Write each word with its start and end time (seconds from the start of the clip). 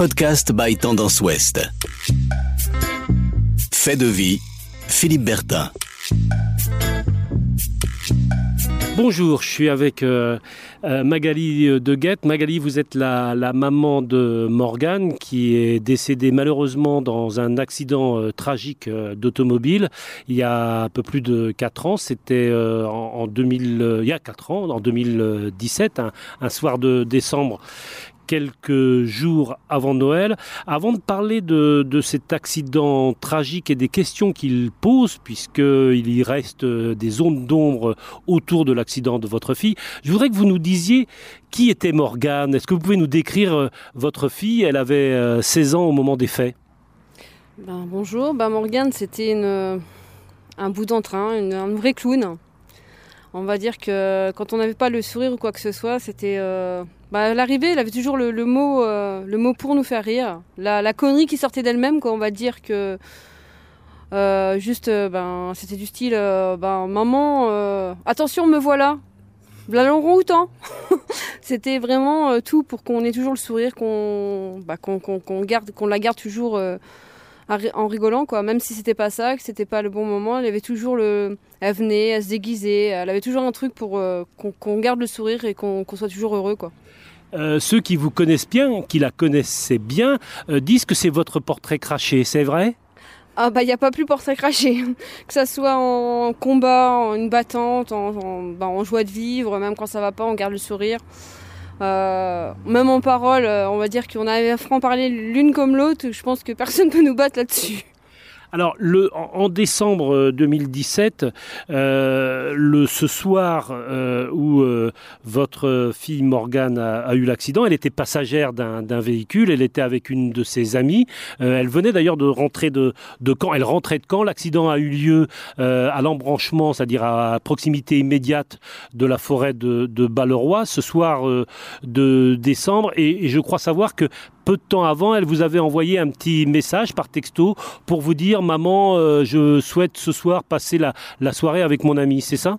podcast 0.00 0.50
by 0.52 0.78
Tendance 0.78 1.20
Ouest. 1.20 1.60
Fait 3.70 3.96
de 3.96 4.06
vie, 4.06 4.40
Philippe 4.88 5.24
Bertin. 5.24 5.70
Bonjour, 8.96 9.42
je 9.42 9.48
suis 9.48 9.68
avec 9.68 10.02
euh, 10.02 10.38
euh, 10.84 11.04
Magali 11.04 11.78
de 11.78 11.94
Guette. 11.94 12.24
Magali, 12.24 12.58
vous 12.58 12.78
êtes 12.78 12.94
la, 12.94 13.34
maman 13.52 14.00
de 14.00 14.46
Morgane 14.48 15.18
qui 15.18 15.54
est 15.54 15.80
décédée 15.80 16.32
malheureusement 16.32 17.02
dans 17.02 17.38
un 17.38 17.58
accident 17.58 18.18
euh, 18.18 18.32
tragique 18.32 18.88
euh, 18.88 19.14
d'automobile 19.14 19.90
il 20.28 20.36
y 20.36 20.42
a 20.42 20.84
un 20.84 20.88
peu 20.88 21.02
plus 21.02 21.20
de 21.20 21.52
4 21.52 21.86
ans. 21.86 21.96
C'était 21.98 22.48
euh, 22.48 22.86
en, 22.86 23.22
en 23.22 23.26
2000, 23.26 23.82
euh, 23.82 23.98
il 24.02 24.08
y 24.08 24.12
a 24.12 24.18
4 24.18 24.50
ans, 24.50 24.70
en 24.70 24.80
2017, 24.80 25.98
un, 25.98 26.12
un 26.40 26.48
soir 26.48 26.78
de 26.78 27.04
décembre 27.04 27.60
quelques 28.30 29.06
jours 29.06 29.56
avant 29.68 29.92
Noël. 29.92 30.36
Avant 30.68 30.92
de 30.92 30.98
parler 30.98 31.40
de, 31.40 31.82
de 31.84 32.00
cet 32.00 32.32
accident 32.32 33.12
tragique 33.12 33.70
et 33.70 33.74
des 33.74 33.88
questions 33.88 34.32
qu'il 34.32 34.70
pose, 34.70 35.18
puisqu'il 35.24 36.08
y 36.08 36.22
reste 36.22 36.62
euh, 36.62 36.94
des 36.94 37.10
zones 37.10 37.46
d'ombre 37.46 37.96
autour 38.28 38.64
de 38.64 38.72
l'accident 38.72 39.18
de 39.18 39.26
votre 39.26 39.54
fille, 39.54 39.74
je 40.04 40.12
voudrais 40.12 40.28
que 40.28 40.36
vous 40.36 40.46
nous 40.46 40.60
disiez 40.60 41.08
qui 41.50 41.70
était 41.70 41.90
Morgane. 41.90 42.54
Est-ce 42.54 42.68
que 42.68 42.74
vous 42.74 42.80
pouvez 42.80 42.96
nous 42.96 43.08
décrire 43.08 43.52
euh, 43.52 43.68
votre 43.96 44.28
fille? 44.28 44.62
Elle 44.62 44.76
avait 44.76 44.94
euh, 44.94 45.42
16 45.42 45.74
ans 45.74 45.86
au 45.86 45.92
moment 45.92 46.16
des 46.16 46.28
faits. 46.28 46.54
Ben, 47.58 47.84
bonjour, 47.84 48.32
ben, 48.32 48.48
Morgane 48.48 48.92
c'était 48.92 49.32
un 50.56 50.70
bout 50.70 50.86
d'entrain, 50.86 51.50
un 51.50 51.74
vrai 51.74 51.94
clown. 51.94 52.38
On 53.32 53.42
va 53.42 53.58
dire 53.58 53.78
que 53.78 54.32
quand 54.34 54.52
on 54.52 54.56
n'avait 54.56 54.74
pas 54.74 54.90
le 54.90 55.02
sourire 55.02 55.32
ou 55.32 55.36
quoi 55.36 55.52
que 55.52 55.60
ce 55.60 55.70
soit, 55.70 56.00
c'était. 56.00 56.36
Euh, 56.38 56.82
bah, 57.12 57.32
l'arrivée, 57.32 57.68
elle 57.68 57.78
avait 57.78 57.92
toujours 57.92 58.16
le, 58.16 58.32
le 58.32 58.44
mot, 58.44 58.82
euh, 58.82 59.24
le 59.24 59.38
mot 59.38 59.54
pour 59.54 59.74
nous 59.76 59.84
faire 59.84 60.04
rire. 60.04 60.40
La, 60.58 60.92
connerie 60.92 61.26
qui 61.26 61.36
sortait 61.36 61.62
d'elle-même, 61.62 62.00
quoi. 62.00 62.12
On 62.12 62.18
va 62.18 62.30
dire 62.30 62.60
que. 62.60 62.98
euh, 64.12 64.58
juste, 64.58 64.90
ben, 64.90 65.52
c'était 65.54 65.76
du 65.76 65.86
style 65.86 66.12
ben, 66.12 66.88
Maman, 66.88 67.94
attention, 68.04 68.46
me 68.46 68.58
voilà. 68.58 68.98
Voilà 69.68 69.94
autant. 69.94 70.48
c'était 71.40 71.78
vraiment 71.78 72.40
tout 72.40 72.64
pour 72.64 72.82
qu'on 72.82 73.04
ait 73.04 73.12
toujours 73.12 73.34
le 73.34 73.38
sourire, 73.38 73.76
qu'on 73.76 74.58
bah, 74.66 74.76
garde, 75.44 75.70
qu'on 75.70 75.86
la 75.86 75.98
garde 76.00 76.16
toujours. 76.16 76.60
En 77.74 77.86
rigolant 77.86 78.26
quoi. 78.26 78.42
Même 78.42 78.60
si 78.60 78.74
c'était 78.74 78.94
pas 78.94 79.10
ça 79.10 79.36
que 79.36 79.42
c'était 79.42 79.64
pas 79.64 79.82
le 79.82 79.90
bon 79.90 80.04
moment 80.04 80.38
elle 80.38 80.46
avait 80.46 80.60
toujours 80.60 80.96
le 80.96 81.38
elle 81.60 81.74
venait 81.74 82.08
elle 82.08 82.22
se 82.22 82.28
déguisait 82.28 82.86
elle 82.86 83.10
avait 83.10 83.20
toujours 83.20 83.42
un 83.42 83.52
truc 83.52 83.74
pour 83.74 83.98
euh, 83.98 84.24
qu'on 84.36 84.78
garde 84.78 85.00
le 85.00 85.06
sourire 85.06 85.44
et 85.44 85.54
qu'on 85.54 85.84
soit 85.94 86.08
toujours 86.08 86.36
heureux 86.36 86.56
quoi. 86.56 86.72
Euh, 87.32 87.60
ceux 87.60 87.80
qui 87.80 87.94
vous 87.94 88.10
connaissent 88.10 88.48
bien, 88.48 88.82
qui 88.82 88.98
la 88.98 89.12
connaissaient 89.12 89.78
bien, 89.78 90.18
euh, 90.48 90.58
disent 90.58 90.84
que 90.84 90.96
c'est 90.96 91.10
votre 91.10 91.38
portrait 91.38 91.78
craché. 91.78 92.24
C'est 92.24 92.42
vrai? 92.42 92.74
Ah 93.36 93.50
bah 93.50 93.62
il 93.62 93.68
y 93.68 93.72
a 93.72 93.76
pas 93.76 93.92
plus 93.92 94.04
portrait 94.04 94.36
craché. 94.36 94.84
Que 95.26 95.32
ça 95.32 95.46
soit 95.46 95.76
en 95.76 96.32
combat 96.32 96.90
en 96.90 97.14
une 97.14 97.28
battante 97.28 97.92
en, 97.92 98.08
en, 98.16 98.42
bah, 98.42 98.66
en 98.66 98.82
joie 98.84 99.04
de 99.04 99.10
vivre 99.10 99.58
même 99.58 99.76
quand 99.76 99.86
ça 99.86 100.00
va 100.00 100.12
pas 100.12 100.24
on 100.24 100.34
garde 100.34 100.52
le 100.52 100.58
sourire 100.58 100.98
Euh, 101.82 102.52
même 102.66 102.90
en 102.90 103.00
parole 103.00 103.46
euh, 103.46 103.70
on 103.70 103.78
va 103.78 103.88
dire 103.88 104.06
qu'on 104.06 104.26
avait 104.26 104.50
à 104.50 104.58
franc 104.58 104.80
parler 104.80 105.08
l'une 105.08 105.54
comme 105.54 105.76
l'autre 105.76 106.10
je 106.10 106.22
pense 106.22 106.42
que 106.42 106.52
personne 106.52 106.90
peut 106.90 107.02
nous 107.02 107.14
battre 107.14 107.38
là-dessus 107.38 107.84
Alors, 108.52 108.74
le, 108.78 109.10
en, 109.14 109.30
en 109.34 109.48
décembre 109.48 110.14
euh, 110.14 110.32
2017, 110.32 111.26
euh, 111.70 112.52
le, 112.56 112.86
ce 112.86 113.06
soir 113.06 113.68
euh, 113.70 114.28
où 114.32 114.62
euh, 114.62 114.90
votre 115.24 115.92
fille 115.94 116.22
Morgane 116.22 116.76
a, 116.76 116.98
a 117.00 117.14
eu 117.14 117.24
l'accident, 117.24 117.64
elle 117.64 117.72
était 117.72 117.90
passagère 117.90 118.52
d'un 118.52 119.00
véhicule, 119.00 119.50
elle 119.50 119.62
était 119.62 119.82
avec 119.82 120.10
une 120.10 120.32
de 120.32 120.42
ses 120.42 120.74
amies. 120.74 121.06
Euh, 121.40 121.58
elle 121.60 121.68
venait 121.68 121.92
d'ailleurs 121.92 122.16
de 122.16 122.26
rentrer 122.26 122.70
de, 122.70 122.92
de 123.20 123.34
Caen. 123.40 123.54
Elle 123.54 123.64
rentrait 123.64 123.98
de 123.98 124.06
Caen. 124.10 124.24
L'accident 124.24 124.68
a 124.68 124.78
eu 124.78 124.88
lieu 124.88 125.26
euh, 125.60 125.88
à 125.92 126.02
l'embranchement, 126.02 126.72
c'est-à-dire 126.72 127.04
à 127.04 127.38
proximité 127.40 127.98
immédiate 127.98 128.58
de 128.94 129.06
la 129.06 129.18
forêt 129.18 129.52
de, 129.52 129.86
de 129.86 130.06
Balleroy, 130.06 130.66
ce 130.66 130.80
soir 130.80 131.28
euh, 131.28 131.46
de 131.84 132.34
décembre. 132.34 132.90
Et, 132.96 133.26
et 133.26 133.28
je 133.28 133.38
crois 133.38 133.58
savoir 133.58 133.94
que 133.94 134.08
peu 134.44 134.56
de 134.56 134.62
temps 134.68 134.84
avant, 134.84 135.14
elle 135.14 135.24
vous 135.24 135.42
avait 135.42 135.58
envoyé 135.58 135.98
un 135.98 136.08
petit 136.08 136.46
message 136.46 136.94
par 136.94 137.08
texto 137.08 137.54
pour 137.86 138.00
vous 138.00 138.14
dire 138.14 138.39
Maman, 138.42 138.96
euh, 138.96 139.24
je 139.24 139.60
souhaite 139.60 139.96
ce 139.96 140.12
soir 140.12 140.44
passer 140.44 140.78
la, 140.78 141.32
soirée 141.32 141.62
avec 141.62 141.84
mon 141.84 141.96
ami, 141.96 142.20
c'est 142.20 142.36
ça? 142.36 142.58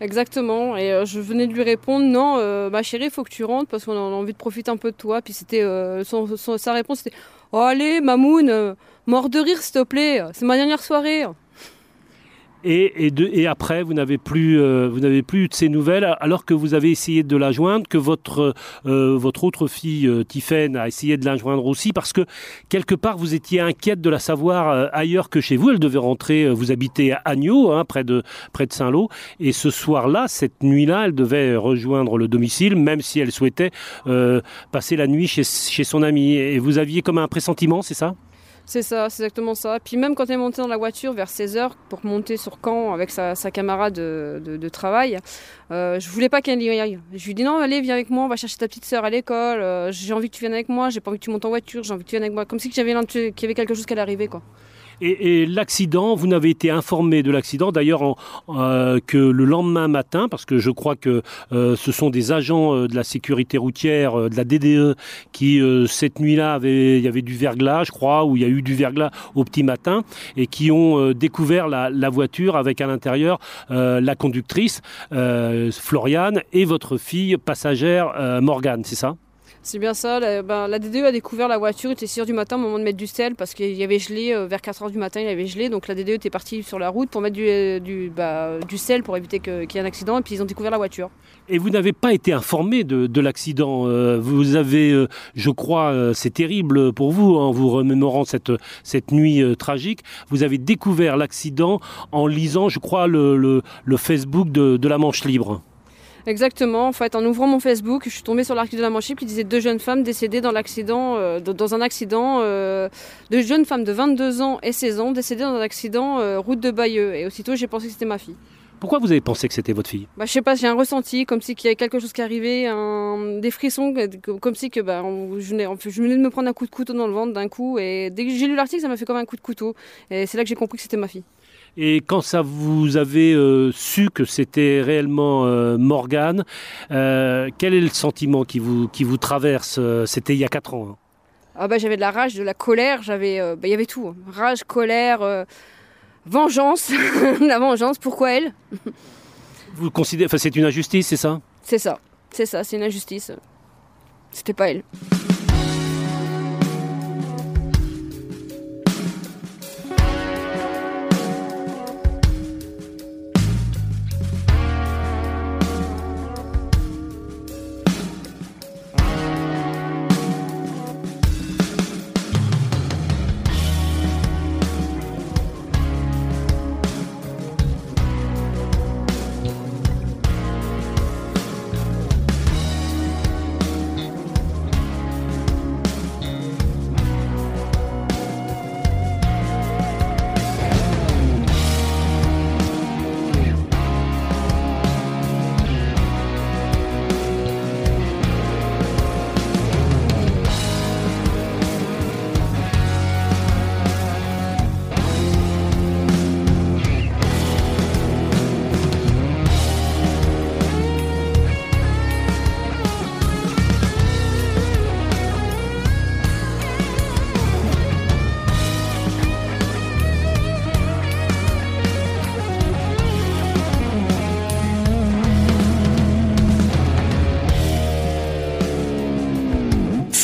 Exactement, 0.00 0.76
et 0.76 0.92
euh, 0.92 1.04
je 1.06 1.20
venais 1.20 1.46
de 1.46 1.54
lui 1.54 1.62
répondre 1.62 2.04
non, 2.04 2.36
euh, 2.38 2.68
ma 2.68 2.82
chérie, 2.82 3.06
il 3.06 3.10
faut 3.10 3.24
que 3.24 3.30
tu 3.30 3.44
rentres 3.44 3.68
parce 3.68 3.86
qu'on 3.86 3.96
a 3.96 3.96
envie 3.96 4.34
de 4.34 4.38
profiter 4.38 4.70
un 4.70 4.76
peu 4.76 4.90
de 4.90 4.96
toi. 4.96 5.22
Puis 5.22 5.32
c'était 5.32 5.62
sa 6.04 6.72
réponse 6.72 6.98
c'était 6.98 7.16
oh 7.52 7.58
allez 7.58 8.00
Mamoun, 8.00 8.76
mort 9.06 9.30
de 9.30 9.38
rire 9.38 9.58
s'il 9.62 9.72
te 9.72 9.84
plaît, 9.84 10.22
c'est 10.32 10.44
ma 10.44 10.56
dernière 10.56 10.82
soirée. 10.82 11.24
Et, 12.68 13.46
après, 13.46 13.82
vous 13.82 13.94
n'avez 13.94 14.18
plus, 14.18 14.60
euh, 14.60 14.88
vous 14.88 15.00
n'avez 15.00 15.22
plus 15.22 15.48
de 15.48 15.54
ces 15.54 15.68
nouvelles, 15.68 16.16
alors 16.20 16.44
que 16.44 16.54
vous 16.54 16.74
avez 16.74 16.90
essayé 16.90 17.22
de 17.22 17.36
la 17.36 17.52
joindre, 17.52 17.86
que 17.88 17.98
votre, 17.98 18.54
euh, 18.86 19.20
autre 19.20 19.68
fille, 19.68 20.06
euh, 20.06 20.24
Tiffaine, 20.24 20.76
a 20.76 20.88
essayé 20.88 21.16
de 21.16 21.24
la 21.24 21.36
joindre 21.36 21.64
aussi, 21.66 21.92
parce 21.92 22.12
que 22.12 22.22
quelque 22.68 22.94
part, 22.94 23.16
vous 23.18 23.34
étiez 23.34 23.60
inquiète 23.60 24.00
de 24.00 24.10
la 24.10 24.18
savoir 24.18 24.70
euh, 24.70 24.86
ailleurs 24.92 25.30
que 25.30 25.40
chez 25.40 25.56
vous. 25.56 25.70
Elle 25.70 25.78
devait 25.78 25.98
rentrer, 25.98 26.48
vous 26.48 26.72
habitez 26.72 27.12
à 27.12 27.22
Agneau, 27.24 27.70
hein, 27.70 27.84
près 27.84 28.02
de, 28.04 28.22
Saint-Lô, 28.70 29.08
et 29.38 29.52
ce 29.52 29.70
soir-là, 29.70 30.26
cette 30.26 30.62
nuit-là, 30.62 31.04
elle 31.06 31.14
devait 31.14 31.54
rejoindre 31.54 32.18
le 32.18 32.26
domicile, 32.26 32.74
même 32.74 33.00
si 33.00 33.20
elle 33.20 33.30
souhaitait 33.30 33.70
passer 34.72 34.96
la 34.96 35.06
nuit 35.06 35.28
chez, 35.28 35.44
chez 35.44 35.84
son 35.84 36.02
ami. 36.02 36.34
Et 36.34 36.58
vous 36.58 36.78
aviez 36.78 37.02
comme 37.02 37.18
un 37.18 37.28
pressentiment, 37.28 37.82
c'est 37.82 37.94
ça? 37.94 38.14
C'est 38.68 38.82
ça, 38.82 39.08
c'est 39.08 39.22
exactement 39.22 39.54
ça. 39.54 39.78
Puis 39.78 39.96
même 39.96 40.16
quand 40.16 40.24
elle 40.24 40.32
est 40.32 40.36
montée 40.36 40.60
dans 40.60 40.66
la 40.66 40.76
voiture 40.76 41.12
vers 41.12 41.28
16h 41.28 41.70
pour 41.88 42.04
monter 42.04 42.36
sur 42.36 42.58
Caen 42.62 42.92
avec 42.92 43.10
sa, 43.10 43.34
camarade 43.52 43.94
de, 43.94 44.68
travail, 44.68 45.18
euh, 45.70 46.00
je 46.00 46.10
voulais 46.10 46.28
pas 46.28 46.42
qu'elle 46.42 46.60
y 46.60 46.68
aille. 46.68 46.98
Je 47.14 47.26
lui 47.26 47.34
dis 47.34 47.44
non, 47.44 47.58
allez, 47.58 47.80
viens 47.80 47.94
avec 47.94 48.10
moi, 48.10 48.24
on 48.24 48.28
va 48.28 48.34
chercher 48.34 48.56
ta 48.56 48.66
petite 48.66 48.84
sœur 48.84 49.04
à 49.04 49.10
l'école, 49.10 49.62
euh, 49.62 49.92
j'ai 49.92 50.12
envie 50.12 50.28
que 50.28 50.34
tu 50.34 50.40
viennes 50.40 50.52
avec 50.52 50.68
moi, 50.68 50.90
j'ai 50.90 50.98
pas 50.98 51.12
envie 51.12 51.20
que 51.20 51.24
tu 51.24 51.30
montes 51.30 51.44
en 51.44 51.50
voiture, 51.50 51.84
j'ai 51.84 51.94
envie 51.94 52.02
que 52.02 52.08
tu 52.08 52.16
viennes 52.16 52.24
avec 52.24 52.34
moi. 52.34 52.44
Comme 52.44 52.58
si 52.58 52.72
j'avais 52.72 52.92
qu'il 53.06 53.32
y 53.40 53.44
avait 53.44 53.54
quelque 53.54 53.72
chose 53.72 53.86
qui 53.86 53.92
allait 53.92 54.02
arriver 54.02 54.26
quoi. 54.26 54.42
Et, 55.00 55.46
l'accident, 55.46 56.14
vous 56.14 56.26
n'avez 56.26 56.50
été 56.50 56.70
informé 56.70 57.22
de 57.22 57.30
l'accident 57.30 57.70
d'ailleurs 57.70 58.16
euh, 58.48 58.98
que 59.06 59.18
le 59.18 59.44
lendemain 59.44 59.88
matin, 59.88 60.28
parce 60.28 60.44
que 60.44 60.58
je 60.58 60.70
crois 60.70 60.96
que 60.96 61.22
euh, 61.52 61.76
ce 61.76 61.92
sont 61.92 62.08
des 62.08 62.32
agents 62.32 62.74
euh, 62.74 62.88
de 62.88 62.94
la 62.94 63.04
sécurité 63.04 63.58
routière, 63.58 64.30
de 64.30 64.36
la 64.36 64.44
DDE, 64.44 64.96
qui 65.32 65.60
cette 65.88 66.18
nuit-là 66.20 66.58
il 66.62 67.00
y 67.00 67.08
avait 67.08 67.22
du 67.22 67.34
verglas, 67.34 67.84
je 67.84 67.92
crois, 67.92 68.24
ou 68.24 68.36
il 68.36 68.42
y 68.42 68.44
a 68.44 68.48
eu 68.48 68.62
du 68.62 68.74
verglas 68.74 69.10
au 69.34 69.44
petit 69.44 69.62
matin, 69.62 70.02
et 70.36 70.46
qui 70.46 70.70
ont 70.70 71.12
découvert 71.12 71.68
la, 71.68 71.90
la 71.90 72.08
voiture 72.08 72.56
avec 72.56 72.80
à 72.80 72.86
l'intérieur 72.86 73.38
la 73.68 74.14
conductrice 74.14 74.80
Floriane 75.10 76.42
et 76.52 76.64
votre 76.64 76.96
fille 76.96 77.36
passagère 77.36 78.40
Morgane, 78.40 78.84
c'est 78.84 78.96
ça? 78.96 79.16
C'est 79.66 79.80
bien 79.80 79.94
ça. 79.94 80.20
La, 80.20 80.42
ben, 80.42 80.68
DDE 80.68 81.06
a 81.06 81.10
découvert 81.10 81.48
la 81.48 81.58
voiture, 81.58 81.90
il 81.90 81.94
était 81.94 82.06
6h 82.06 82.24
du 82.24 82.32
matin 82.32 82.54
au 82.54 82.60
moment 82.60 82.78
de 82.78 82.84
mettre 82.84 82.96
du 82.96 83.08
sel 83.08 83.34
parce 83.34 83.52
qu'il 83.52 83.72
y 83.72 83.82
avait 83.82 83.98
gelé, 83.98 84.32
euh, 84.32 84.46
vers 84.46 84.60
4h 84.60 84.92
du 84.92 84.98
matin 84.98 85.18
il 85.20 85.26
y 85.26 85.28
avait 85.28 85.48
gelé. 85.48 85.70
Donc 85.70 85.88
la 85.88 85.96
DDE 85.96 86.10
était 86.10 86.30
partie 86.30 86.62
sur 86.62 86.78
la 86.78 86.88
route 86.88 87.10
pour 87.10 87.20
mettre 87.20 87.34
du, 87.34 87.48
euh, 87.48 88.08
bah, 88.14 88.60
sel 88.76 89.02
pour 89.02 89.16
éviter 89.16 89.40
qu'il 89.40 89.66
y 89.74 89.78
ait 89.78 89.80
un 89.80 89.84
accident 89.84 90.20
et 90.20 90.22
puis 90.22 90.36
ils 90.36 90.42
ont 90.42 90.44
découvert 90.44 90.70
la 90.70 90.76
voiture. 90.76 91.10
Et 91.48 91.58
vous 91.58 91.70
n'avez 91.70 91.92
pas 91.92 92.12
été 92.12 92.32
informé 92.32 92.84
de, 92.84 93.08
de 93.08 93.20
l'accident. 93.20 93.88
euh, 93.88 94.20
vous 94.20 94.54
avez, 94.54 95.06
je 95.34 95.50
crois, 95.50 96.12
c'est 96.14 96.34
terrible 96.34 96.92
pour 96.92 97.10
vous, 97.10 97.34
en 97.34 97.50
vous 97.50 97.68
remémorant 97.68 98.24
cette, 98.24 98.52
cette 98.84 99.10
nuit 99.10 99.42
tragique. 99.56 100.02
Vous 100.28 100.44
avez 100.44 100.58
découvert 100.58 101.16
l'accident 101.16 101.80
en 102.12 102.28
lisant, 102.28 102.68
je 102.68 102.78
crois, 102.78 103.08
le, 103.08 103.62
Facebook 103.96 104.52
de 104.52 104.88
la 104.88 104.98
Manche 104.98 105.24
Libre. 105.24 105.60
Exactement. 106.26 106.88
En 106.88 106.92
fait, 106.92 107.14
en 107.14 107.24
ouvrant 107.24 107.46
mon 107.46 107.60
Facebook, 107.60 108.02
je 108.06 108.10
suis 108.10 108.22
tombée 108.22 108.44
sur 108.44 108.54
l'article 108.54 108.78
de 108.78 108.82
la 108.82 108.90
Manche 108.90 109.08
Libre 109.08 109.20
qui 109.20 109.26
disait 109.26 109.44
deux 109.44 109.60
jeunes 109.60 109.78
femmes 109.78 110.02
décédées 110.02 110.40
dans 110.40 110.52
l'accident, 110.52 111.16
euh, 111.16 111.40
dans- 111.40 111.74
un 111.74 111.80
accident, 111.80 112.40
euh, 112.42 112.88
deux 113.30 113.42
jeunes 113.42 113.64
femmes 113.64 113.84
de 113.84 113.92
22 113.92 114.42
ans 114.42 114.58
et 114.62 114.72
16 114.72 115.00
ans 115.00 115.12
décédées 115.12 115.42
dans 115.42 115.54
un 115.54 115.60
accident 115.60 116.18
euh, 116.20 116.38
route 116.38 116.60
de 116.60 116.70
Bayeux. 116.70 117.14
Et 117.14 117.26
aussitôt, 117.26 117.54
j'ai 117.56 117.66
pensé 117.66 117.86
que 117.86 117.92
c'était 117.92 118.04
ma 118.06 118.18
fille. 118.18 118.36
Pourquoi 118.78 118.98
vous 118.98 119.10
avez 119.10 119.22
pensé 119.22 119.48
que 119.48 119.54
c'était 119.54 119.72
votre 119.72 119.88
fille? 119.88 120.06
Bah, 120.18 120.26
je 120.26 120.32
sais 120.32 120.42
pas, 120.42 120.54
j'ai 120.54 120.66
un 120.66 120.74
ressenti, 120.74 121.24
comme 121.24 121.40
si 121.40 121.54
qu'il 121.54 121.66
y 121.66 121.68
avait 121.68 121.76
quelque 121.76 121.98
chose 121.98 122.12
qui 122.12 122.20
arrivait, 122.20 122.66
un- 122.66 123.38
des 123.40 123.50
frissons, 123.50 123.94
comme 124.40 124.54
si 124.54 124.68
que 124.68 124.80
bah, 124.80 125.02
on- 125.02 125.40
je, 125.40 125.50
venais, 125.50 125.66
je 125.80 126.02
venais 126.02 126.16
de 126.16 126.20
me 126.20 126.28
prendre 126.28 126.48
un 126.48 126.52
coup 126.52 126.66
de 126.66 126.70
couteau 126.70 126.92
dans 126.92 127.06
le 127.06 127.12
ventre 127.14 127.32
d'un 127.32 127.48
coup. 127.48 127.78
Et 127.78 128.10
dès 128.10 128.26
que 128.26 128.32
j'ai 128.32 128.46
lu 128.46 128.54
l'article, 128.54 128.82
ça 128.82 128.88
m'a 128.88 128.96
fait 128.98 129.06
comme 129.06 129.16
un 129.16 129.24
coup 129.24 129.36
de 129.36 129.40
couteau. 129.40 129.74
Et 130.10 130.26
c'est 130.26 130.36
là 130.36 130.42
que 130.44 130.48
j'ai 130.48 130.54
compris 130.56 130.76
que 130.76 130.82
c'était 130.82 130.98
ma 130.98 131.08
fille. 131.08 131.24
Et 131.76 131.96
quand 131.98 132.22
ça 132.22 132.40
vous 132.42 132.96
avez 132.96 133.34
euh, 133.34 133.70
su 133.72 134.08
que 134.10 134.24
c'était 134.24 134.80
réellement 134.82 135.44
euh, 135.44 135.76
Morgane, 135.76 136.44
euh, 136.90 137.50
quel 137.58 137.74
est 137.74 137.80
le 137.80 137.88
sentiment 137.88 138.44
qui 138.44 138.58
vous, 138.58 138.88
qui 138.88 139.04
vous 139.04 139.18
traverse 139.18 139.76
euh, 139.78 140.06
C'était 140.06 140.34
il 140.34 140.38
y 140.38 140.44
a 140.44 140.48
4 140.48 140.74
ans. 140.74 140.88
hein? 140.92 140.96
Ah 141.58 141.68
bah, 141.68 141.78
j'avais 141.78 141.96
de 141.96 142.00
la 142.00 142.10
rage, 142.10 142.34
de 142.34 142.42
la 142.42 142.54
colère, 142.54 143.02
j'avais, 143.02 143.40
bah, 143.56 143.66
il 143.68 143.70
y 143.70 143.74
avait 143.74 143.86
tout. 143.86 144.08
hein. 144.08 144.16
Rage, 144.30 144.64
colère, 144.64 145.44
vengeance, 146.26 146.90
la 147.40 147.58
vengeance. 147.58 147.98
Pourquoi 147.98 148.32
elle? 148.32 148.52
Vous 149.74 149.90
considérez, 149.90 150.26
enfin, 150.26 150.38
c'est 150.38 150.54
une 150.56 150.64
injustice, 150.64 151.06
c'est 151.08 151.16
ça? 151.16 151.40
C'est 151.62 151.78
ça, 151.78 151.98
c'est 152.30 152.46
ça, 152.46 152.62
c'est 152.64 152.76
une 152.76 152.82
injustice. 152.82 153.32
C'était 154.32 154.52
pas 154.52 154.70
elle. 154.70 154.82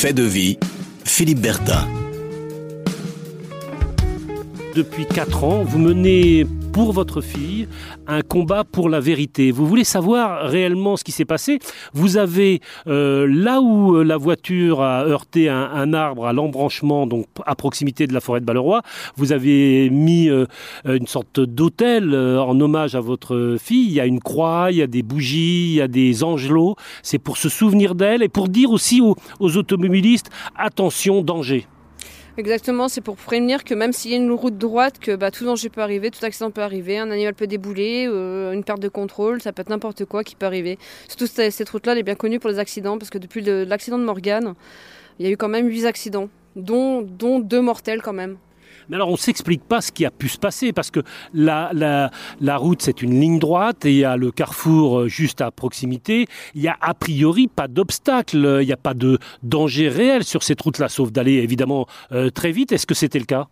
Fait 0.02 0.12
de 0.12 0.24
vie, 0.24 0.58
Philippe 1.04 1.38
Bertin. 1.38 1.86
Depuis 4.74 5.06
4 5.06 5.44
ans, 5.44 5.62
vous 5.62 5.78
menez 5.78 6.44
pour 6.72 6.92
votre 6.92 7.20
fille 7.20 7.68
un 8.06 8.22
combat 8.22 8.64
pour 8.64 8.88
la 8.88 9.00
vérité. 9.00 9.50
Vous 9.50 9.66
voulez 9.66 9.84
savoir 9.84 10.48
réellement 10.48 10.96
ce 10.96 11.04
qui 11.04 11.12
s'est 11.12 11.24
passé? 11.24 11.58
Vous 11.92 12.16
avez 12.16 12.60
euh, 12.86 13.26
là 13.28 13.60
où 13.60 13.96
euh, 13.96 14.02
la 14.02 14.16
voiture 14.16 14.80
a 14.80 15.04
heurté 15.04 15.48
un, 15.48 15.92
arbre 15.92 16.26
à 16.26 16.32
l'embranchement, 16.32 17.06
donc 17.06 17.26
à 17.44 17.54
proximité 17.54 18.06
de 18.06 18.14
la 18.14 18.20
forêt 18.20 18.40
de 18.40 18.46
Balleroy, 18.46 18.82
vous 19.16 19.32
avez 19.32 19.90
mis 19.90 20.28
euh, 20.28 20.46
une 20.84 21.06
sorte 21.06 21.40
d'hôtel 21.40 22.14
en 22.14 22.58
hommage 22.60 22.94
à 22.94 23.00
votre 23.00 23.56
fille. 23.60 23.86
Il 23.86 23.92
y 23.92 24.00
a 24.00 24.06
une 24.06 24.20
croix, 24.20 24.68
il 24.70 24.78
y 24.78 24.82
a 24.82 24.86
des 24.86 25.02
bougies, 25.02 25.72
il 25.72 25.74
y 25.74 25.80
a 25.80 25.88
des 25.88 26.24
angelots. 26.24 26.76
C'est 27.02 27.18
pour 27.18 27.36
se 27.36 27.48
souvenir 27.48 27.94
d'elle 27.94 28.22
et 28.22 28.28
pour 28.28 28.48
dire 28.48 28.70
aussi 28.70 29.00
aux 29.00 29.56
automobilistes 29.56 30.30
attention, 30.56 31.22
danger. 31.22 31.66
Exactement, 32.38 32.88
c'est 32.88 33.02
pour 33.02 33.16
prévenir 33.16 33.62
que 33.62 33.74
même 33.74 33.92
s'il 33.92 34.10
y 34.10 34.14
a 34.14 34.16
une 34.16 34.32
route 34.32 34.56
droite, 34.56 34.98
que 34.98 35.14
bah, 35.16 35.30
tout 35.30 35.44
danger 35.44 35.68
peut 35.68 35.82
arriver, 35.82 36.10
tout 36.10 36.24
accident 36.24 36.50
peut 36.50 36.62
arriver, 36.62 36.96
un 36.96 37.10
animal 37.10 37.34
peut 37.34 37.46
débouler, 37.46 38.06
euh, 38.08 38.52
une 38.52 38.64
perte 38.64 38.80
de 38.80 38.88
contrôle, 38.88 39.42
ça 39.42 39.52
peut 39.52 39.60
être 39.60 39.68
n'importe 39.68 40.06
quoi 40.06 40.24
qui 40.24 40.34
peut 40.34 40.46
arriver. 40.46 40.78
Surtout 41.08 41.26
cette 41.26 41.68
route-là, 41.68 41.92
elle 41.92 41.98
est 41.98 42.02
bien 42.02 42.14
connue 42.14 42.40
pour 42.40 42.48
les 42.48 42.58
accidents, 42.58 42.96
parce 42.96 43.10
que 43.10 43.18
depuis 43.18 43.42
l'accident 43.42 43.98
de 43.98 44.04
Morgane, 44.04 44.54
il 45.18 45.26
y 45.26 45.28
a 45.28 45.32
eu 45.32 45.36
quand 45.36 45.50
même 45.50 45.66
8 45.68 45.84
accidents, 45.84 46.30
dont, 46.56 47.02
dont 47.02 47.38
deux 47.38 47.60
mortels 47.60 48.00
quand 48.00 48.14
même. 48.14 48.38
Mais 48.88 48.96
alors 48.96 49.08
on 49.08 49.12
ne 49.12 49.16
s'explique 49.16 49.62
pas 49.62 49.80
ce 49.80 49.92
qui 49.92 50.04
a 50.04 50.10
pu 50.10 50.28
se 50.28 50.38
passer 50.38 50.72
parce 50.72 50.90
que 50.90 51.00
la, 51.34 51.70
la, 51.72 52.56
route 52.56 52.82
c'est 52.82 53.02
une 53.02 53.18
ligne 53.20 53.38
droite 53.38 53.84
et 53.84 53.90
il 53.90 53.98
y 53.98 54.04
a 54.04 54.16
le 54.16 54.30
carrefour 54.30 55.00
euh, 55.00 55.08
juste 55.08 55.40
à 55.40 55.50
proximité. 55.50 56.26
Il 56.54 56.62
n'y 56.62 56.68
a 56.68 56.76
a 56.80 56.94
priori 56.94 57.48
pas 57.48 57.68
d'obstacle, 57.68 58.58
il 58.60 58.66
n'y 58.66 58.72
a 58.72 58.76
pas 58.76 58.94
de 58.94 59.18
danger 59.42 59.88
réel 59.88 60.24
sur 60.24 60.42
cette 60.42 60.60
route-là, 60.60 60.88
sauf 60.88 61.12
d'aller 61.12 61.34
évidemment 61.34 61.86
euh, 62.12 62.30
très 62.30 62.52
vite. 62.52 62.72
Est-ce 62.72 62.86
que 62.86 62.94
c'était 62.94 63.18
le 63.18 63.24
cas? 63.24 63.48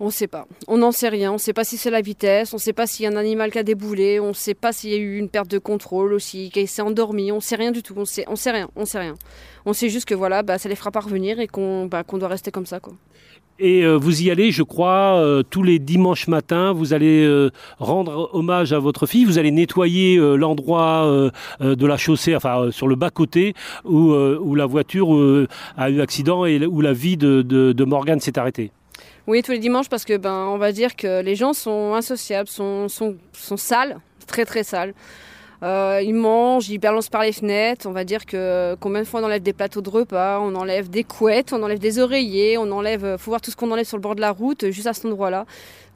On 0.00 0.06
ne 0.06 0.10
sait 0.10 0.28
pas. 0.28 0.46
On 0.68 0.78
n'en 0.78 0.92
sait 0.92 1.08
rien. 1.08 1.30
On 1.30 1.34
ne 1.34 1.38
sait 1.38 1.52
pas 1.52 1.64
si 1.64 1.76
c'est 1.76 1.90
la 1.90 2.00
vitesse. 2.00 2.52
On 2.52 2.56
ne 2.56 2.60
sait 2.60 2.72
pas 2.72 2.86
s'il 2.86 3.04
y 3.04 3.06
a 3.08 3.10
un 3.10 3.16
animal 3.16 3.50
qui 3.50 3.58
a 3.58 3.64
déboulé. 3.64 4.20
On 4.20 4.28
ne 4.28 4.32
sait 4.32 4.54
pas 4.54 4.72
s'il 4.72 4.90
y 4.90 4.94
a 4.94 4.96
eu 4.96 5.18
une 5.18 5.28
perte 5.28 5.50
de 5.50 5.58
contrôle 5.58 6.12
aussi, 6.12 6.50
qu'il 6.50 6.68
s'est 6.68 6.82
endormi. 6.82 7.32
On 7.32 7.36
ne 7.36 7.40
sait 7.40 7.56
rien 7.56 7.72
du 7.72 7.82
tout. 7.82 7.94
On 7.96 8.04
sait, 8.04 8.24
on 8.28 8.36
sait 8.36 8.52
rien. 8.52 8.68
On 8.76 8.84
sait 8.84 9.00
rien. 9.00 9.14
On 9.66 9.72
sait 9.72 9.88
juste 9.88 10.06
que 10.06 10.14
voilà, 10.14 10.42
bah, 10.42 10.56
ça 10.58 10.68
les 10.68 10.76
fera 10.76 10.92
parvenir 10.92 11.40
et 11.40 11.48
qu'on 11.48 11.86
bah, 11.86 12.04
qu'on 12.04 12.18
doit 12.18 12.28
rester 12.28 12.52
comme 12.52 12.66
ça. 12.66 12.78
Quoi. 12.78 12.94
Et 13.60 13.82
euh, 13.82 13.96
vous 13.96 14.22
y 14.22 14.30
allez, 14.30 14.52
je 14.52 14.62
crois, 14.62 15.16
euh, 15.16 15.42
tous 15.42 15.64
les 15.64 15.80
dimanches 15.80 16.28
matins. 16.28 16.72
Vous 16.72 16.92
allez 16.92 17.24
euh, 17.24 17.50
rendre 17.78 18.30
hommage 18.32 18.72
à 18.72 18.78
votre 18.78 19.06
fille. 19.06 19.24
Vous 19.24 19.38
allez 19.38 19.50
nettoyer 19.50 20.16
l'endroit 20.16 21.30
de 21.60 21.86
la 21.86 21.96
chaussée, 21.96 22.36
enfin 22.36 22.70
sur 22.70 22.88
le 22.88 22.94
bas 22.94 23.10
côté 23.10 23.54
où, 23.84 24.12
où 24.12 24.54
la 24.54 24.66
voiture 24.66 25.08
a 25.76 25.90
eu 25.90 26.00
accident 26.00 26.44
et 26.44 26.64
où 26.66 26.80
la 26.80 26.92
vie 26.92 27.16
de, 27.16 27.42
de, 27.42 27.84
Morgane 27.84 28.20
s'est 28.20 28.38
arrêtée. 28.38 28.70
Oui, 29.26 29.42
tous 29.42 29.52
les 29.52 29.58
dimanches 29.58 29.88
parce 29.88 30.04
que 30.04 30.16
ben 30.16 30.46
on 30.48 30.58
va 30.58 30.72
dire 30.72 30.96
que 30.96 31.22
les 31.22 31.34
gens 31.34 31.52
sont 31.52 31.94
insociables, 31.94 32.48
sont, 32.48 32.88
sont, 32.88 33.16
sont 33.32 33.56
sales, 33.56 33.98
très 34.26 34.44
très 34.44 34.62
sales. 34.62 34.94
Euh, 35.62 36.00
ils 36.04 36.14
mangent, 36.14 36.68
ils 36.68 36.78
balancent 36.78 37.08
par 37.08 37.22
les 37.22 37.32
fenêtres. 37.32 37.86
On 37.88 37.92
va 37.92 38.04
dire 38.04 38.26
que 38.26 38.76
combien 38.80 39.02
de 39.02 39.06
fois 39.06 39.20
on 39.20 39.24
enlève 39.24 39.42
des 39.42 39.52
plateaux 39.52 39.80
de 39.80 39.90
repas, 39.90 40.40
on 40.40 40.54
enlève 40.54 40.88
des 40.88 41.04
couettes, 41.04 41.52
on 41.52 41.62
enlève 41.62 41.78
des 41.78 41.98
oreillers, 41.98 42.58
on 42.58 42.70
enlève. 42.70 43.04
Euh, 43.04 43.18
faut 43.18 43.30
voir 43.30 43.40
tout 43.40 43.50
ce 43.50 43.56
qu'on 43.56 43.70
enlève 43.70 43.86
sur 43.86 43.96
le 43.96 44.02
bord 44.02 44.14
de 44.14 44.20
la 44.20 44.30
route, 44.30 44.70
juste 44.70 44.86
à 44.86 44.92
cet 44.92 45.06
endroit-là. 45.06 45.46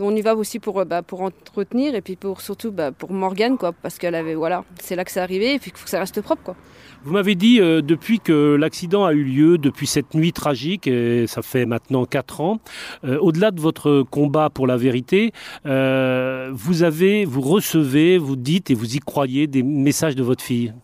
On 0.00 0.14
y 0.16 0.20
va 0.20 0.34
aussi 0.34 0.58
pour, 0.58 0.80
euh, 0.80 0.84
bah, 0.84 1.02
pour 1.02 1.20
entretenir 1.22 1.94
et 1.94 2.00
puis 2.00 2.16
pour 2.16 2.40
surtout 2.40 2.72
bah, 2.72 2.90
pour 2.92 3.12
Morgane, 3.12 3.56
quoi, 3.56 3.72
parce 3.72 3.98
qu'elle 3.98 4.14
avait 4.14 4.34
voilà, 4.34 4.64
c'est 4.80 4.96
là 4.96 5.04
que 5.04 5.10
c'est 5.12 5.20
arrivé 5.20 5.54
et 5.54 5.58
puis 5.58 5.70
il 5.74 5.78
faut 5.78 5.84
que 5.84 5.90
ça 5.90 6.00
reste 6.00 6.20
propre, 6.20 6.42
quoi. 6.42 6.56
Vous 7.04 7.12
m'avez 7.12 7.34
dit, 7.34 7.60
euh, 7.60 7.82
depuis 7.82 8.20
que 8.20 8.54
l'accident 8.54 9.04
a 9.04 9.12
eu 9.12 9.24
lieu, 9.24 9.58
depuis 9.58 9.88
cette 9.88 10.14
nuit 10.14 10.32
tragique, 10.32 10.86
et 10.86 11.26
ça 11.26 11.42
fait 11.42 11.66
maintenant 11.66 12.04
4 12.04 12.40
ans, 12.40 12.60
euh, 13.04 13.18
au-delà 13.18 13.50
de 13.50 13.60
votre 13.60 14.04
combat 14.08 14.50
pour 14.50 14.68
la 14.68 14.76
vérité, 14.76 15.32
euh, 15.66 16.50
vous 16.52 16.84
avez, 16.84 17.24
vous 17.24 17.40
recevez, 17.40 18.18
vous 18.18 18.36
dites 18.36 18.70
et 18.70 18.74
vous 18.74 18.94
y 18.94 19.00
croyez 19.00 19.48
des 19.52 19.62
messages 19.62 20.16
de 20.16 20.22
votre 20.22 20.42
fille 20.42 20.74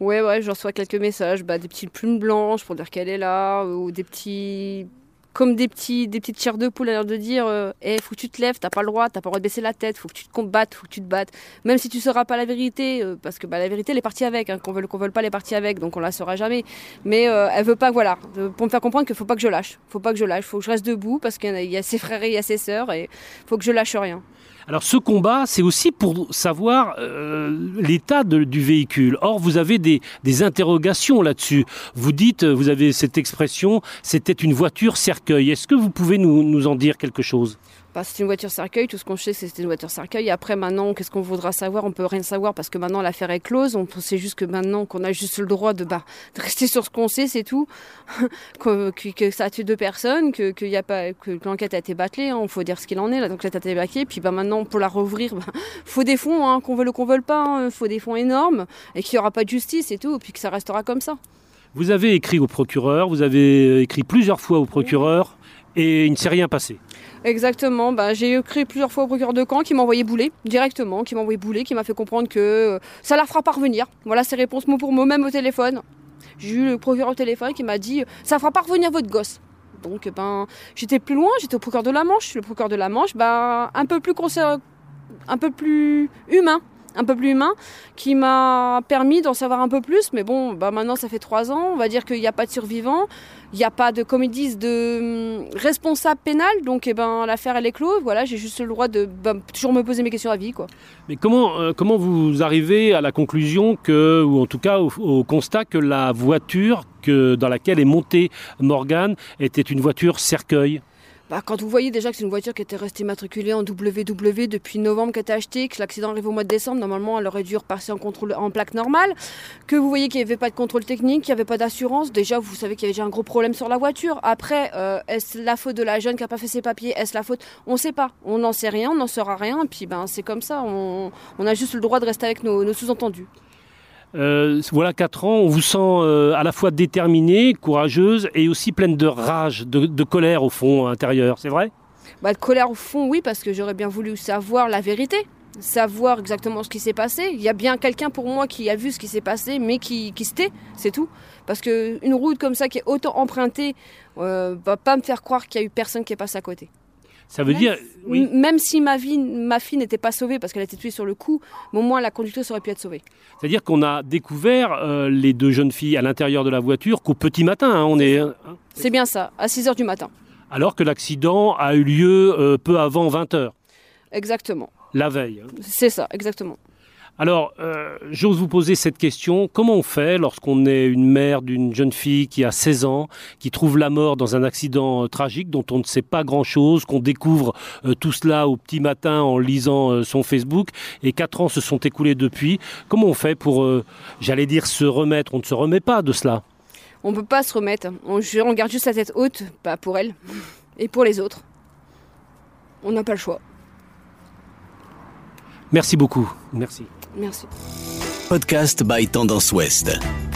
Ouais, 0.00 0.22
ouais, 0.22 0.40
je 0.42 0.50
reçois 0.50 0.72
quelques 0.72 0.94
messages, 0.94 1.44
bah, 1.44 1.58
des 1.58 1.68
petites 1.68 1.90
plumes 1.90 2.18
blanches 2.18 2.64
pour 2.64 2.74
dire 2.74 2.88
qu'elle 2.88 3.08
est 3.08 3.18
là, 3.18 3.64
ou 3.64 3.90
des 3.90 4.04
petits 4.04 4.86
comme 5.32 5.54
des 5.54 5.68
petits 5.68 6.08
des 6.08 6.18
petites 6.18 6.40
chairs 6.40 6.58
de 6.58 6.68
poule 6.68 6.88
à 6.88 6.92
l'air 6.92 7.04
de 7.04 7.16
dire 7.16 7.46
euh, 7.46 7.70
eh 7.82 8.00
faut 8.00 8.16
que 8.16 8.20
tu 8.20 8.28
te 8.28 8.40
lèves 8.40 8.58
t'as 8.58 8.68
pas 8.68 8.80
le 8.80 8.88
droit 8.88 9.08
t'as 9.08 9.20
pas 9.20 9.28
le 9.28 9.32
droit 9.32 9.38
de 9.38 9.42
baisser 9.44 9.60
la 9.60 9.72
tête 9.72 9.96
faut 9.96 10.08
que 10.08 10.12
tu 10.12 10.24
te 10.24 10.32
combattes 10.32 10.74
faut 10.74 10.86
que 10.86 10.92
tu 10.92 11.00
te 11.00 11.06
battes. 11.06 11.28
Même 11.64 11.78
si 11.78 11.88
tu 11.88 12.00
sauras 12.00 12.24
pas 12.24 12.36
la 12.36 12.44
vérité 12.44 13.02
euh, 13.04 13.14
parce 13.20 13.38
que 13.38 13.46
bah, 13.46 13.60
la 13.60 13.68
vérité 13.68 13.92
elle 13.92 13.98
est 13.98 14.02
partie 14.02 14.24
avec 14.24 14.50
hein, 14.50 14.58
qu'on 14.58 14.72
veuille 14.72 14.88
qu'on 14.88 14.98
veuille 14.98 15.10
pas 15.10 15.20
elle 15.20 15.26
est 15.26 15.30
partie 15.30 15.54
avec 15.54 15.78
donc 15.78 15.96
on 15.96 16.00
la 16.00 16.10
saura 16.10 16.34
jamais. 16.34 16.64
Mais 17.04 17.28
euh, 17.28 17.48
elle 17.54 17.64
veut 17.64 17.76
pas 17.76 17.92
voilà 17.92 18.18
pour 18.56 18.66
me 18.66 18.70
faire 18.70 18.80
comprendre 18.80 19.06
qu'il 19.06 19.14
faut 19.14 19.24
pas 19.24 19.36
que 19.36 19.40
je 19.40 19.48
lâche 19.48 19.78
faut 19.88 20.00
pas 20.00 20.12
que 20.12 20.18
je 20.18 20.24
lâche 20.24 20.44
faut 20.44 20.58
que 20.58 20.64
je 20.64 20.70
reste 20.70 20.84
debout 20.84 21.20
parce 21.20 21.38
qu'il 21.38 21.56
y, 21.56 21.66
y, 21.68 21.76
a 21.76 21.82
ses 21.82 21.98
frères 21.98 22.24
et 22.24 22.28
il 22.28 22.34
y 22.34 22.38
a 22.38 22.42
ses 22.42 22.58
sœurs 22.58 22.92
et 22.92 23.08
faut 23.46 23.56
que 23.56 23.64
je 23.64 23.70
lâche 23.70 23.94
rien 23.94 24.22
alors 24.70 24.84
ce 24.84 24.96
combat, 24.96 25.46
c'est 25.46 25.62
aussi 25.62 25.90
pour 25.90 26.28
savoir 26.30 26.94
euh, 27.00 27.50
l'état 27.80 28.22
du 28.22 28.60
véhicule. 28.60 29.18
Or, 29.20 29.40
vous 29.40 29.56
avez 29.56 29.80
des, 29.80 30.00
interrogations 30.44 31.22
là-dessus. 31.22 31.64
Vous 31.96 32.12
dites, 32.12 32.44
vous 32.44 32.68
avez 32.68 32.92
cette 32.92 33.18
expression, 33.18 33.82
c'était 34.04 34.32
une 34.32 34.52
voiture 34.52 34.96
cercueil. 34.96 35.50
Est-ce 35.50 35.66
que 35.66 35.74
vous 35.74 35.90
pouvez 35.90 36.18
nous 36.18 36.68
en 36.68 36.76
dire 36.76 36.98
quelque 36.98 37.20
chose? 37.20 37.58
Bah, 37.94 38.04
c'est 38.04 38.20
une 38.20 38.26
voiture 38.26 38.50
cercueil, 38.50 38.86
tout 38.86 38.98
ce 38.98 39.04
qu'on 39.04 39.16
sait 39.16 39.32
c'est 39.32 39.58
une 39.58 39.66
voiture 39.66 39.90
cercueil. 39.90 40.30
Après 40.30 40.54
maintenant, 40.54 40.94
qu'est-ce 40.94 41.10
qu'on 41.10 41.20
voudra 41.20 41.50
savoir? 41.50 41.84
On 41.84 41.92
peut 41.92 42.06
rien 42.06 42.22
savoir 42.22 42.54
parce 42.54 42.70
que 42.70 42.78
maintenant 42.78 43.02
l'affaire 43.02 43.30
est 43.30 43.40
close. 43.40 43.74
On 43.74 43.86
sait 43.98 44.18
juste 44.18 44.36
que 44.36 44.44
maintenant 44.44 44.86
qu'on 44.86 45.02
a 45.02 45.12
juste 45.12 45.38
le 45.38 45.46
droit 45.46 45.72
de, 45.72 45.84
bah, 45.84 46.04
rester 46.36 46.66
sur 46.66 46.84
ce 46.84 46.90
qu'on 46.90 47.08
sait, 47.08 47.26
c'est 47.26 47.42
tout. 47.42 47.66
que, 48.60 49.30
ça 49.30 49.44
a 49.44 49.50
tué 49.50 49.64
deux 49.64 49.76
personnes, 49.76 50.32
que, 50.32 50.54
l'enquête 51.44 51.74
a 51.74 51.78
été 51.78 51.94
bâclée, 51.94 52.26
il 52.26 52.30
hein. 52.30 52.46
faut 52.48 52.62
dire 52.62 52.78
ce 52.78 52.86
qu'il 52.86 53.00
en 53.00 53.10
est. 53.10 53.26
L'enquête 53.26 53.54
a 53.56 53.58
été 53.58 53.74
bâclée, 53.74 54.06
puis 54.06 54.20
bah, 54.20 54.30
maintenant 54.30 54.64
pour 54.64 54.78
la 54.78 54.88
rouvrir, 54.88 55.34
bah, 55.34 55.42
faut 55.84 56.04
des 56.04 56.16
fonds, 56.16 56.48
hein, 56.48 56.60
qu'on 56.60 56.76
veut 56.76 56.84
le 56.84 56.92
qu'on 56.92 57.06
veut 57.06 57.20
pas, 57.20 57.44
hein. 57.44 57.70
faut 57.70 57.88
des 57.88 57.98
fonds 57.98 58.16
énormes 58.16 58.66
et 58.94 59.02
qu'il 59.02 59.16
n'y 59.16 59.20
aura 59.20 59.30
pas 59.30 59.44
de 59.44 59.48
justice 59.48 59.90
et 59.90 59.98
tout, 59.98 60.18
puis 60.18 60.32
que 60.32 60.38
ça 60.38 60.50
restera 60.50 60.82
comme 60.82 61.00
ça. 61.00 61.16
Vous 61.74 61.90
avez 61.90 62.14
écrit 62.14 62.38
au 62.38 62.46
procureur, 62.46 63.08
vous 63.08 63.22
avez 63.22 63.82
écrit 63.82 64.02
plusieurs 64.02 64.40
fois 64.40 64.58
au 64.58 64.64
procureur 64.64 65.36
et 65.76 66.06
il 66.06 66.10
ne 66.10 66.16
s'est 66.16 66.28
rien 66.28 66.48
passé. 66.48 66.78
Exactement, 67.22 67.92
bah, 67.92 68.14
j'ai 68.14 68.34
écrit 68.34 68.64
plusieurs 68.64 68.90
fois 68.90 69.04
au 69.04 69.06
procureur 69.06 69.34
de 69.34 69.44
camp 69.44 69.60
qui 69.60 69.74
m'a 69.74 69.82
envoyé 69.82 70.04
bouler 70.04 70.32
directement, 70.46 71.04
qui 71.04 71.14
m'a 71.14 71.20
envoyé 71.20 71.36
bouler, 71.36 71.64
qui 71.64 71.74
m'a 71.74 71.84
fait 71.84 71.92
comprendre 71.92 72.28
que 72.28 72.38
euh, 72.38 72.78
ça 73.02 73.16
la 73.16 73.26
fera 73.26 73.42
parvenir. 73.42 73.86
Voilà 74.06 74.24
ses 74.24 74.36
réponses 74.36 74.66
mot 74.66 74.78
pour 74.78 74.90
mot, 74.92 75.04
même 75.04 75.22
au 75.24 75.30
téléphone. 75.30 75.82
J'ai 76.38 76.54
eu 76.54 76.64
le 76.64 76.78
procureur 76.78 77.10
au 77.10 77.14
téléphone 77.14 77.52
qui 77.52 77.62
m'a 77.62 77.76
dit 77.76 78.04
ça 78.24 78.38
fera 78.38 78.50
parvenir 78.50 78.90
votre 78.90 79.10
gosse. 79.10 79.38
Donc 79.82 80.10
ben 80.14 80.46
j'étais 80.74 80.98
plus 80.98 81.14
loin, 81.14 81.30
j'étais 81.40 81.56
au 81.56 81.58
procureur 81.58 81.82
de 81.82 81.90
la 81.90 82.04
Manche. 82.04 82.34
Le 82.34 82.40
procureur 82.40 82.70
de 82.70 82.76
la 82.76 82.88
Manche, 82.88 83.14
ben, 83.14 83.70
un 83.74 83.84
peu 83.84 84.00
plus 84.00 84.14
un 85.28 85.38
peu 85.38 85.50
plus 85.50 86.08
humain 86.28 86.60
un 86.96 87.04
peu 87.04 87.16
plus 87.16 87.30
humain, 87.30 87.52
qui 87.96 88.14
m'a 88.14 88.80
permis 88.88 89.22
d'en 89.22 89.34
savoir 89.34 89.60
un 89.60 89.68
peu 89.68 89.80
plus. 89.80 90.12
Mais 90.12 90.24
bon, 90.24 90.52
bah 90.52 90.70
maintenant 90.70 90.96
ça 90.96 91.08
fait 91.08 91.18
trois 91.18 91.50
ans, 91.50 91.70
on 91.72 91.76
va 91.76 91.88
dire 91.88 92.04
qu'il 92.04 92.20
n'y 92.20 92.26
a 92.26 92.32
pas 92.32 92.46
de 92.46 92.50
survivants, 92.50 93.06
il 93.52 93.58
n'y 93.58 93.64
a 93.64 93.70
pas 93.70 93.92
de, 93.92 94.02
comme 94.02 94.22
ils 94.22 94.30
disent, 94.30 94.58
de 94.58 95.40
hum, 95.40 95.46
responsable 95.56 96.20
pénal. 96.24 96.50
Donc 96.64 96.86
eh 96.86 96.94
ben, 96.94 97.26
l'affaire 97.26 97.56
elle 97.56 97.66
est 97.66 97.72
close. 97.72 98.00
Voilà, 98.02 98.24
j'ai 98.24 98.36
juste 98.36 98.60
le 98.60 98.68
droit 98.68 98.88
de 98.88 99.06
bah, 99.06 99.34
toujours 99.52 99.72
me 99.72 99.82
poser 99.82 100.02
mes 100.02 100.10
questions 100.10 100.30
à 100.30 100.36
vie. 100.36 100.52
Quoi. 100.52 100.66
Mais 101.08 101.16
comment, 101.16 101.58
euh, 101.60 101.72
comment 101.72 101.96
vous 101.96 102.42
arrivez 102.42 102.92
à 102.92 103.00
la 103.00 103.12
conclusion 103.12 103.76
que, 103.76 104.22
ou 104.22 104.40
en 104.40 104.46
tout 104.46 104.58
cas 104.58 104.78
au, 104.78 105.24
constat 105.24 105.64
que 105.64 105.78
la 105.78 106.12
voiture 106.12 106.84
que, 107.02 107.34
dans 107.34 107.48
laquelle 107.48 107.80
est 107.80 107.84
montée 107.84 108.30
Morgane 108.60 109.16
était 109.38 109.62
une 109.62 109.80
voiture 109.80 110.18
cercueil? 110.18 110.82
Bah, 111.30 111.42
quand 111.44 111.62
vous 111.62 111.68
voyez 111.68 111.92
déjà 111.92 112.10
que 112.10 112.16
c'est 112.16 112.24
une 112.24 112.30
voiture 112.30 112.52
qui 112.52 112.62
était 112.62 112.74
restée 112.74 113.04
matriculée 113.04 113.52
en 113.52 113.60
WW 113.60 114.48
depuis 114.48 114.80
novembre, 114.80 115.12
qui 115.12 115.20
a 115.20 115.22
été 115.22 115.32
achetée, 115.32 115.68
que 115.68 115.78
l'accident 115.78 116.10
arrive 116.10 116.26
au 116.26 116.32
mois 116.32 116.42
de 116.42 116.48
décembre, 116.48 116.80
normalement 116.80 117.20
elle 117.20 117.26
aurait 117.28 117.44
dû 117.44 117.56
repasser 117.56 117.92
en, 117.92 117.98
contrôle, 117.98 118.34
en 118.34 118.50
plaque 118.50 118.74
normale, 118.74 119.14
que 119.68 119.76
vous 119.76 119.88
voyez 119.88 120.08
qu'il 120.08 120.18
n'y 120.18 120.24
avait 120.24 120.36
pas 120.36 120.50
de 120.50 120.56
contrôle 120.56 120.84
technique, 120.84 121.22
qu'il 121.22 121.32
n'y 121.32 121.40
avait 121.40 121.44
pas 121.44 121.56
d'assurance, 121.56 122.10
déjà 122.10 122.40
vous 122.40 122.56
savez 122.56 122.74
qu'il 122.74 122.82
y 122.82 122.86
avait 122.86 122.94
déjà 122.94 123.04
un 123.04 123.10
gros 123.10 123.22
problème 123.22 123.54
sur 123.54 123.68
la 123.68 123.78
voiture. 123.78 124.18
Après, 124.24 124.72
euh, 124.74 124.98
est-ce 125.06 125.38
la 125.38 125.56
faute 125.56 125.76
de 125.76 125.84
la 125.84 126.00
jeune 126.00 126.16
qui 126.16 126.24
n'a 126.24 126.28
pas 126.28 126.36
fait 126.36 126.48
ses 126.48 126.62
papiers? 126.62 126.94
Est-ce 126.96 127.14
la 127.14 127.22
faute? 127.22 127.46
On 127.68 127.74
ne 127.74 127.78
sait 127.78 127.92
pas. 127.92 128.10
On 128.24 128.38
n'en 128.38 128.52
sait 128.52 128.68
rien, 128.68 128.90
on 128.90 128.96
n'en 128.96 129.06
saura 129.06 129.36
rien, 129.36 129.62
et 129.62 129.68
puis 129.68 129.86
ben, 129.86 130.08
c'est 130.08 130.24
comme 130.24 130.42
ça, 130.42 130.64
on, 130.64 131.12
a 131.38 131.54
juste 131.54 131.74
le 131.74 131.80
droit 131.80 132.00
de 132.00 132.06
rester 132.06 132.26
avec 132.26 132.42
nos 132.42 132.72
sous-entendus. 132.72 133.28
Euh, 134.14 134.60
voilà 134.72 134.92
quatre 134.92 135.24
ans, 135.24 135.36
on 135.36 135.48
vous 135.48 135.60
sent 135.60 135.78
euh, 135.78 136.32
à 136.34 136.42
la 136.42 136.52
fois 136.52 136.70
déterminée, 136.70 137.54
courageuse 137.54 138.28
et 138.34 138.48
aussi 138.48 138.72
pleine 138.72 138.96
de 138.96 139.06
rage, 139.06 139.66
de, 139.66 140.04
colère 140.04 140.42
au 140.42 140.50
fond 140.50 140.88
intérieur, 140.88 141.38
c'est 141.38 141.48
vrai? 141.48 141.70
Bah, 142.22 142.32
De 142.32 142.38
colère 142.38 142.70
au 142.70 142.74
fond, 142.74 143.08
oui, 143.08 143.20
parce 143.22 143.42
que 143.42 143.52
j'aurais 143.52 143.74
bien 143.74 143.88
voulu 143.88 144.16
savoir 144.16 144.68
la 144.68 144.80
vérité, 144.80 145.28
savoir 145.60 146.18
exactement 146.18 146.62
ce 146.64 146.68
qui 146.68 146.80
s'est 146.80 146.92
passé. 146.92 147.30
Il 147.32 147.40
y 147.40 147.48
a 147.48 147.52
bien 147.52 147.76
quelqu'un 147.76 148.10
pour 148.10 148.26
moi 148.26 148.48
qui 148.48 148.68
a 148.68 148.74
vu 148.74 148.90
ce 148.90 148.98
qui 148.98 149.06
s'est 149.06 149.20
passé, 149.20 149.60
mais 149.60 149.78
qui, 149.78 150.12
qui 150.12 150.24
se 150.24 150.34
tait, 150.34 150.50
c'est 150.76 150.90
tout. 150.90 151.08
Parce 151.46 151.60
qu'une 151.60 152.14
route 152.14 152.38
comme 152.38 152.54
ça 152.54 152.68
qui 152.68 152.78
est 152.78 152.84
autant 152.86 153.16
empruntée, 153.16 153.76
euh, 154.18 154.56
va 154.64 154.76
pas 154.76 154.96
me 154.96 155.02
faire 155.02 155.22
croire 155.22 155.46
qu'il 155.46 155.60
y 155.60 155.64
a 155.64 155.66
eu 155.66 155.70
personne 155.70 156.04
qui 156.04 156.12
est 156.12 156.16
passé 156.16 156.36
à 156.36 156.42
côté. 156.42 156.68
Ça 157.32 157.44
veut 157.44 157.52
même, 157.52 157.60
dire. 157.60 157.76
Oui. 158.06 158.28
Même 158.32 158.58
si 158.58 158.80
ma, 158.80 158.96
vie, 158.96 159.16
ma 159.18 159.60
fille 159.60 159.78
n'était 159.78 159.98
pas 159.98 160.10
sauvée 160.10 160.38
parce 160.40 160.52
qu'elle 160.52 160.62
a 160.62 160.64
été 160.64 160.76
tuée 160.76 160.90
sur 160.90 161.04
le 161.04 161.14
coup, 161.14 161.40
mais 161.72 161.78
au 161.78 161.82
moins 161.82 162.00
la 162.00 162.10
conductrice 162.10 162.50
aurait 162.50 162.60
pu 162.60 162.70
être 162.70 162.80
sauvée. 162.80 163.02
C'est-à-dire 163.40 163.62
qu'on 163.62 163.82
a 163.82 164.02
découvert 164.02 164.72
euh, 164.72 165.08
les 165.08 165.32
deux 165.32 165.52
jeunes 165.52 165.70
filles 165.70 165.96
à 165.96 166.02
l'intérieur 166.02 166.42
de 166.42 166.50
la 166.50 166.58
voiture 166.58 167.02
qu'au 167.02 167.14
petit 167.14 167.44
matin. 167.44 167.70
Hein, 167.70 167.84
on 167.84 168.00
est, 168.00 168.18
hein, 168.18 168.34
C'est 168.74 168.90
bien 168.90 169.06
ça, 169.06 169.30
à 169.38 169.46
6 169.46 169.68
h 169.68 169.76
du 169.76 169.84
matin. 169.84 170.10
alors 170.50 170.74
que 170.74 170.82
l'accident 170.82 171.54
a 171.54 171.74
eu 171.76 171.84
lieu 171.84 172.34
euh, 172.36 172.58
peu 172.58 172.80
avant 172.80 173.06
20 173.08 173.32
heures, 173.34 173.54
Exactement. 174.10 174.70
la 174.92 175.08
veille. 175.08 175.42
hein. 175.44 175.50
C'est 175.60 175.90
ça, 175.90 176.08
exactement. 176.12 176.58
Alors, 177.20 177.52
euh, 177.60 177.98
j'ose 178.10 178.38
vous 178.38 178.48
poser 178.48 178.74
cette 178.74 178.96
question. 178.96 179.46
Comment 179.46 179.74
on 179.74 179.82
fait 179.82 180.16
lorsqu'on 180.16 180.64
est 180.64 180.86
une 180.86 181.06
mère 181.06 181.42
d'une 181.42 181.74
jeune 181.74 181.92
fille 181.92 182.28
qui 182.28 182.46
a 182.46 182.50
16 182.50 182.86
ans, 182.86 183.08
qui 183.38 183.50
trouve 183.50 183.76
la 183.76 183.90
mort 183.90 184.16
dans 184.16 184.36
un 184.36 184.42
accident 184.42 185.04
euh, 185.04 185.06
tragique 185.06 185.50
dont 185.50 185.66
on 185.70 185.80
ne 185.80 185.84
sait 185.84 186.00
pas 186.00 186.24
grand-chose, 186.24 186.86
qu'on 186.86 186.98
découvre 186.98 187.54
euh, 187.84 187.94
tout 187.94 188.12
cela 188.12 188.48
au 188.48 188.56
petit 188.56 188.80
matin 188.80 189.20
en 189.20 189.36
lisant 189.38 190.02
son 190.02 190.22
Facebook, 190.22 190.68
et 191.02 191.12
4 191.12 191.42
ans 191.42 191.48
se 191.50 191.60
sont 191.60 191.76
écoulés 191.76 192.14
depuis. 192.14 192.58
Comment 192.88 193.08
on 193.08 193.14
fait 193.14 193.34
pour, 193.34 193.68
j'allais 194.18 194.46
dire, 194.46 194.66
se 194.66 194.86
remettre? 194.86 195.34
On 195.34 195.40
ne 195.40 195.44
se 195.44 195.52
remet 195.52 195.80
pas 195.80 196.00
de 196.00 196.12
cela. 196.12 196.42
On 197.04 197.12
peut 197.12 197.22
pas 197.22 197.42
se 197.42 197.52
remettre. 197.52 197.88
On 198.06 198.54
garde 198.54 198.70
juste 198.70 198.86
la 198.86 198.94
tête 198.94 199.12
haute, 199.14 199.42
pas 199.62 199.76
pour 199.76 199.98
elle 199.98 200.14
et 200.78 200.88
pour 200.88 201.04
les 201.04 201.20
autres. 201.20 201.42
On 202.82 202.92
n'a 202.92 203.04
pas 203.04 203.12
le 203.12 203.18
choix. 203.18 203.40
Merci 205.70 205.98
beaucoup. 205.98 206.32
Merci. 206.54 206.86
Merci. 207.14 207.46
Podcast 208.28 208.86
by 208.86 209.04
Tendance 209.06 209.52
Ouest. 209.52 210.29